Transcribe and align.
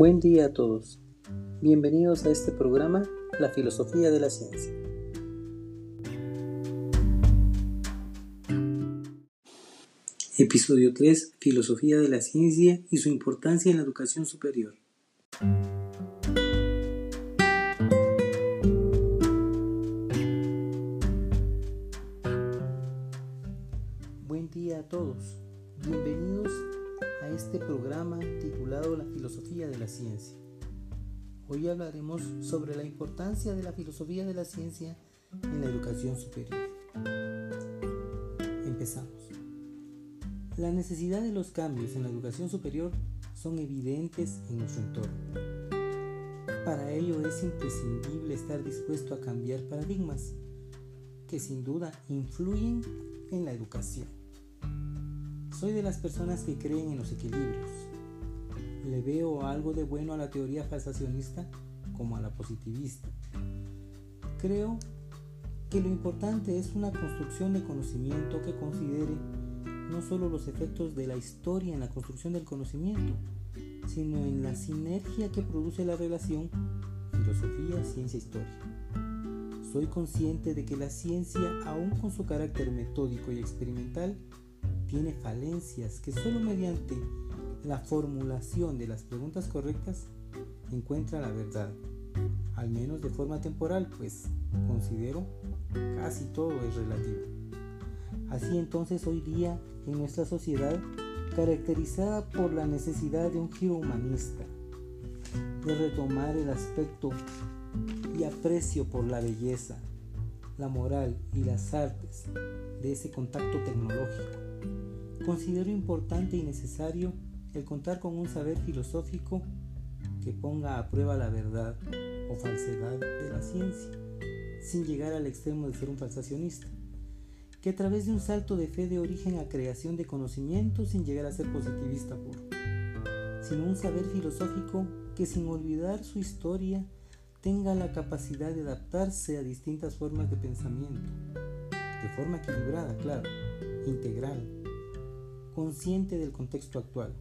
Buen 0.00 0.18
día 0.18 0.46
a 0.46 0.52
todos. 0.54 0.98
Bienvenidos 1.60 2.24
a 2.24 2.30
este 2.30 2.52
programa 2.52 3.02
La 3.38 3.50
Filosofía 3.50 4.10
de 4.10 4.18
la 4.18 4.30
Ciencia. 4.30 4.72
Episodio 10.38 10.94
3. 10.94 11.34
Filosofía 11.38 11.98
de 11.98 12.08
la 12.08 12.22
Ciencia 12.22 12.80
y 12.90 12.96
su 12.96 13.10
importancia 13.10 13.70
en 13.70 13.76
la 13.76 13.82
educación 13.82 14.24
superior. 14.24 14.74
Buen 24.26 24.48
día 24.48 24.78
a 24.78 24.88
todos. 24.88 25.42
Bienvenidos 25.84 26.79
a 27.00 27.28
este 27.28 27.58
programa 27.58 28.18
titulado 28.40 28.96
La 28.96 29.04
filosofía 29.04 29.68
de 29.68 29.78
la 29.78 29.86
ciencia. 29.86 30.36
Hoy 31.48 31.68
hablaremos 31.68 32.22
sobre 32.40 32.76
la 32.76 32.84
importancia 32.84 33.54
de 33.54 33.62
la 33.62 33.72
filosofía 33.72 34.24
de 34.24 34.34
la 34.34 34.44
ciencia 34.44 34.96
en 35.42 35.60
la 35.60 35.66
educación 35.66 36.16
superior. 36.16 36.58
Empezamos. 38.64 39.28
La 40.56 40.70
necesidad 40.70 41.22
de 41.22 41.32
los 41.32 41.50
cambios 41.50 41.96
en 41.96 42.02
la 42.02 42.08
educación 42.08 42.48
superior 42.48 42.92
son 43.34 43.58
evidentes 43.58 44.40
en 44.50 44.58
nuestro 44.58 44.82
entorno. 44.82 45.70
Para 46.64 46.92
ello 46.92 47.26
es 47.26 47.42
imprescindible 47.42 48.34
estar 48.34 48.62
dispuesto 48.62 49.14
a 49.14 49.20
cambiar 49.20 49.62
paradigmas 49.62 50.34
que 51.26 51.40
sin 51.40 51.64
duda 51.64 51.92
influyen 52.08 52.82
en 53.30 53.44
la 53.44 53.52
educación. 53.52 54.19
Soy 55.60 55.72
de 55.72 55.82
las 55.82 55.98
personas 55.98 56.44
que 56.44 56.56
creen 56.56 56.88
en 56.88 56.96
los 56.96 57.12
equilibrios. 57.12 57.68
Le 58.88 59.02
veo 59.02 59.44
algo 59.44 59.74
de 59.74 59.84
bueno 59.84 60.14
a 60.14 60.16
la 60.16 60.30
teoría 60.30 60.64
falsacionista 60.64 61.46
como 61.98 62.16
a 62.16 62.20
la 62.22 62.30
positivista. 62.30 63.10
Creo 64.40 64.78
que 65.68 65.82
lo 65.82 65.88
importante 65.88 66.58
es 66.58 66.74
una 66.74 66.90
construcción 66.90 67.52
de 67.52 67.62
conocimiento 67.62 68.40
que 68.40 68.56
considere 68.56 69.12
no 69.90 70.00
solo 70.00 70.30
los 70.30 70.48
efectos 70.48 70.96
de 70.96 71.06
la 71.06 71.18
historia 71.18 71.74
en 71.74 71.80
la 71.80 71.90
construcción 71.90 72.32
del 72.32 72.44
conocimiento, 72.44 73.12
sino 73.86 74.16
en 74.16 74.42
la 74.42 74.54
sinergia 74.54 75.30
que 75.30 75.42
produce 75.42 75.84
la 75.84 75.94
relación 75.94 76.48
filosofía, 77.12 77.84
ciencia, 77.84 78.16
historia. 78.16 78.58
Soy 79.74 79.88
consciente 79.88 80.54
de 80.54 80.64
que 80.64 80.78
la 80.78 80.88
ciencia, 80.88 81.50
aun 81.66 81.90
con 81.90 82.10
su 82.10 82.24
carácter 82.24 82.70
metódico 82.70 83.30
y 83.30 83.38
experimental, 83.40 84.16
tiene 84.90 85.12
falencias 85.12 86.00
que 86.00 86.10
solo 86.10 86.40
mediante 86.40 86.96
la 87.64 87.78
formulación 87.78 88.76
de 88.76 88.88
las 88.88 89.04
preguntas 89.04 89.46
correctas 89.46 90.06
encuentra 90.72 91.20
la 91.20 91.30
verdad, 91.30 91.70
al 92.56 92.70
menos 92.70 93.00
de 93.00 93.08
forma 93.08 93.40
temporal, 93.40 93.88
pues 93.96 94.24
considero 94.66 95.24
casi 95.96 96.24
todo 96.26 96.52
es 96.62 96.74
relativo. 96.74 97.20
Así 98.30 98.58
entonces 98.58 99.06
hoy 99.06 99.20
día 99.20 99.60
en 99.86 99.92
nuestra 99.98 100.24
sociedad, 100.24 100.76
caracterizada 101.36 102.28
por 102.28 102.52
la 102.52 102.66
necesidad 102.66 103.30
de 103.30 103.38
un 103.38 103.52
giro 103.52 103.76
humanista, 103.76 104.44
de 105.64 105.74
retomar 105.74 106.36
el 106.36 106.50
aspecto 106.50 107.10
y 108.18 108.24
aprecio 108.24 108.84
por 108.86 109.04
la 109.04 109.20
belleza, 109.20 109.78
la 110.58 110.66
moral 110.66 111.16
y 111.32 111.44
las 111.44 111.74
artes 111.74 112.24
de 112.82 112.92
ese 112.92 113.10
contacto 113.10 113.62
tecnológico, 113.62 114.49
Considero 115.30 115.70
importante 115.70 116.36
y 116.36 116.42
necesario 116.42 117.12
el 117.54 117.64
contar 117.64 118.00
con 118.00 118.18
un 118.18 118.28
saber 118.28 118.58
filosófico 118.58 119.42
que 120.24 120.32
ponga 120.32 120.76
a 120.76 120.90
prueba 120.90 121.16
la 121.16 121.28
verdad 121.28 121.76
o 122.28 122.34
falsedad 122.34 122.98
de 122.98 123.30
la 123.30 123.40
ciencia, 123.40 123.92
sin 124.60 124.84
llegar 124.84 125.12
al 125.12 125.28
extremo 125.28 125.68
de 125.68 125.74
ser 125.74 125.88
un 125.88 125.98
falsacionista, 125.98 126.66
que 127.60 127.70
a 127.70 127.76
través 127.76 128.06
de 128.06 128.12
un 128.12 128.18
salto 128.18 128.56
de 128.56 128.66
fe 128.66 128.88
de 128.88 128.98
origen 128.98 129.38
a 129.38 129.48
creación 129.48 129.96
de 129.96 130.04
conocimiento 130.04 130.84
sin 130.84 131.04
llegar 131.04 131.26
a 131.26 131.32
ser 131.32 131.46
positivista 131.52 132.16
puro, 132.16 132.40
sino 133.40 133.66
un 133.66 133.76
saber 133.76 134.06
filosófico 134.06 134.84
que 135.14 135.26
sin 135.26 135.46
olvidar 135.46 136.02
su 136.02 136.18
historia 136.18 136.84
tenga 137.40 137.76
la 137.76 137.92
capacidad 137.92 138.52
de 138.52 138.62
adaptarse 138.62 139.38
a 139.38 139.44
distintas 139.44 139.94
formas 139.94 140.28
de 140.28 140.38
pensamiento, 140.38 141.08
de 141.70 142.08
forma 142.16 142.38
equilibrada, 142.38 142.96
claro, 142.96 143.30
integral, 143.86 144.59
consciente 145.60 146.16
del 146.16 146.32
contexto 146.32 146.78
actual, 146.78 147.14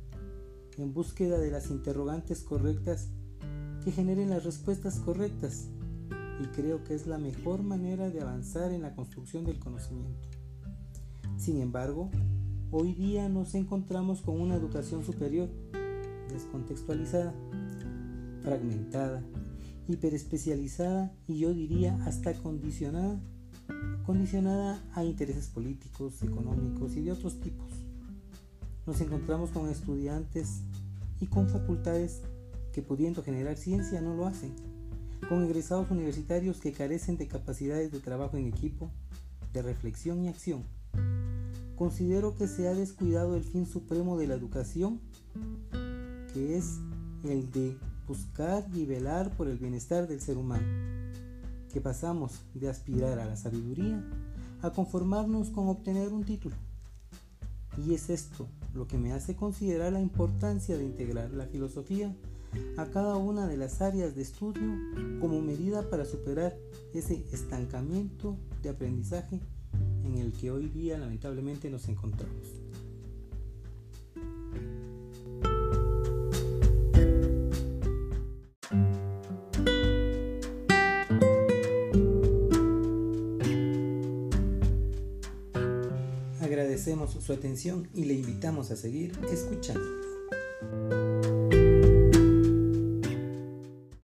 en 0.77 0.93
búsqueda 0.93 1.39
de 1.39 1.51
las 1.51 1.69
interrogantes 1.71 2.41
correctas 2.41 3.09
que 3.83 3.91
generen 3.91 4.29
las 4.29 4.45
respuestas 4.45 4.97
correctas 5.01 5.67
y 6.41 6.47
creo 6.55 6.81
que 6.85 6.93
es 6.95 7.05
la 7.05 7.17
mejor 7.17 7.63
manera 7.63 8.09
de 8.09 8.21
avanzar 8.21 8.71
en 8.71 8.83
la 8.83 8.95
construcción 8.95 9.43
del 9.43 9.59
conocimiento. 9.59 10.29
Sin 11.35 11.59
embargo, 11.59 12.11
hoy 12.71 12.93
día 12.93 13.27
nos 13.27 13.55
encontramos 13.55 14.21
con 14.21 14.39
una 14.39 14.55
educación 14.55 15.03
superior 15.03 15.49
descontextualizada, 16.29 17.35
fragmentada, 18.41 19.21
hiperespecializada 19.89 21.13
y 21.27 21.39
yo 21.39 21.53
diría 21.53 22.01
hasta 22.05 22.33
condicionada, 22.35 23.19
condicionada 24.05 24.81
a 24.93 25.03
intereses 25.03 25.49
políticos, 25.49 26.23
económicos 26.23 26.95
y 26.95 27.01
de 27.01 27.11
otros 27.11 27.41
tipos 27.41 27.88
nos 28.85 29.01
encontramos 29.01 29.51
con 29.51 29.69
estudiantes 29.69 30.61
y 31.19 31.27
con 31.27 31.47
facultades 31.47 32.21
que 32.71 32.81
pudiendo 32.81 33.23
generar 33.23 33.57
ciencia 33.57 34.01
no 34.01 34.15
lo 34.15 34.25
hacen, 34.25 34.53
con 35.27 35.43
egresados 35.43 35.91
universitarios 35.91 36.59
que 36.59 36.71
carecen 36.71 37.17
de 37.17 37.27
capacidades 37.27 37.91
de 37.91 37.99
trabajo 37.99 38.37
en 38.37 38.47
equipo, 38.47 38.91
de 39.53 39.61
reflexión 39.61 40.23
y 40.23 40.29
acción. 40.29 40.63
Considero 41.75 42.35
que 42.35 42.47
se 42.47 42.67
ha 42.67 42.73
descuidado 42.73 43.35
el 43.35 43.43
fin 43.43 43.65
supremo 43.65 44.17
de 44.17 44.27
la 44.27 44.35
educación, 44.35 44.99
que 46.33 46.57
es 46.57 46.79
el 47.23 47.51
de 47.51 47.77
buscar 48.07 48.65
y 48.73 48.85
velar 48.85 49.35
por 49.37 49.47
el 49.47 49.57
bienestar 49.57 50.07
del 50.07 50.19
ser 50.19 50.37
humano, 50.37 50.65
que 51.71 51.81
pasamos 51.81 52.41
de 52.53 52.69
aspirar 52.69 53.19
a 53.19 53.25
la 53.25 53.35
sabiduría 53.35 54.03
a 54.61 54.71
conformarnos 54.71 55.49
con 55.51 55.69
obtener 55.69 56.09
un 56.09 56.25
título. 56.25 56.55
Y 57.85 57.93
es 57.93 58.09
esto 58.09 58.47
lo 58.73 58.87
que 58.87 58.97
me 58.97 59.13
hace 59.13 59.35
considerar 59.35 59.93
la 59.93 60.01
importancia 60.01 60.77
de 60.77 60.83
integrar 60.83 61.31
la 61.31 61.45
filosofía 61.45 62.15
a 62.77 62.85
cada 62.85 63.15
una 63.15 63.47
de 63.47 63.57
las 63.57 63.81
áreas 63.81 64.15
de 64.15 64.21
estudio 64.21 64.75
como 65.19 65.41
medida 65.41 65.89
para 65.89 66.05
superar 66.05 66.57
ese 66.93 67.23
estancamiento 67.31 68.37
de 68.63 68.69
aprendizaje 68.69 69.39
en 70.03 70.17
el 70.17 70.33
que 70.33 70.51
hoy 70.51 70.67
día 70.67 70.97
lamentablemente 70.97 71.69
nos 71.69 71.87
encontramos. 71.87 72.47
Agradecemos 86.49 87.11
su 87.11 87.31
atención 87.31 87.87
y 87.93 88.05
le 88.05 88.15
invitamos 88.15 88.71
a 88.71 88.75
seguir 88.75 89.11
escuchando. 89.31 89.85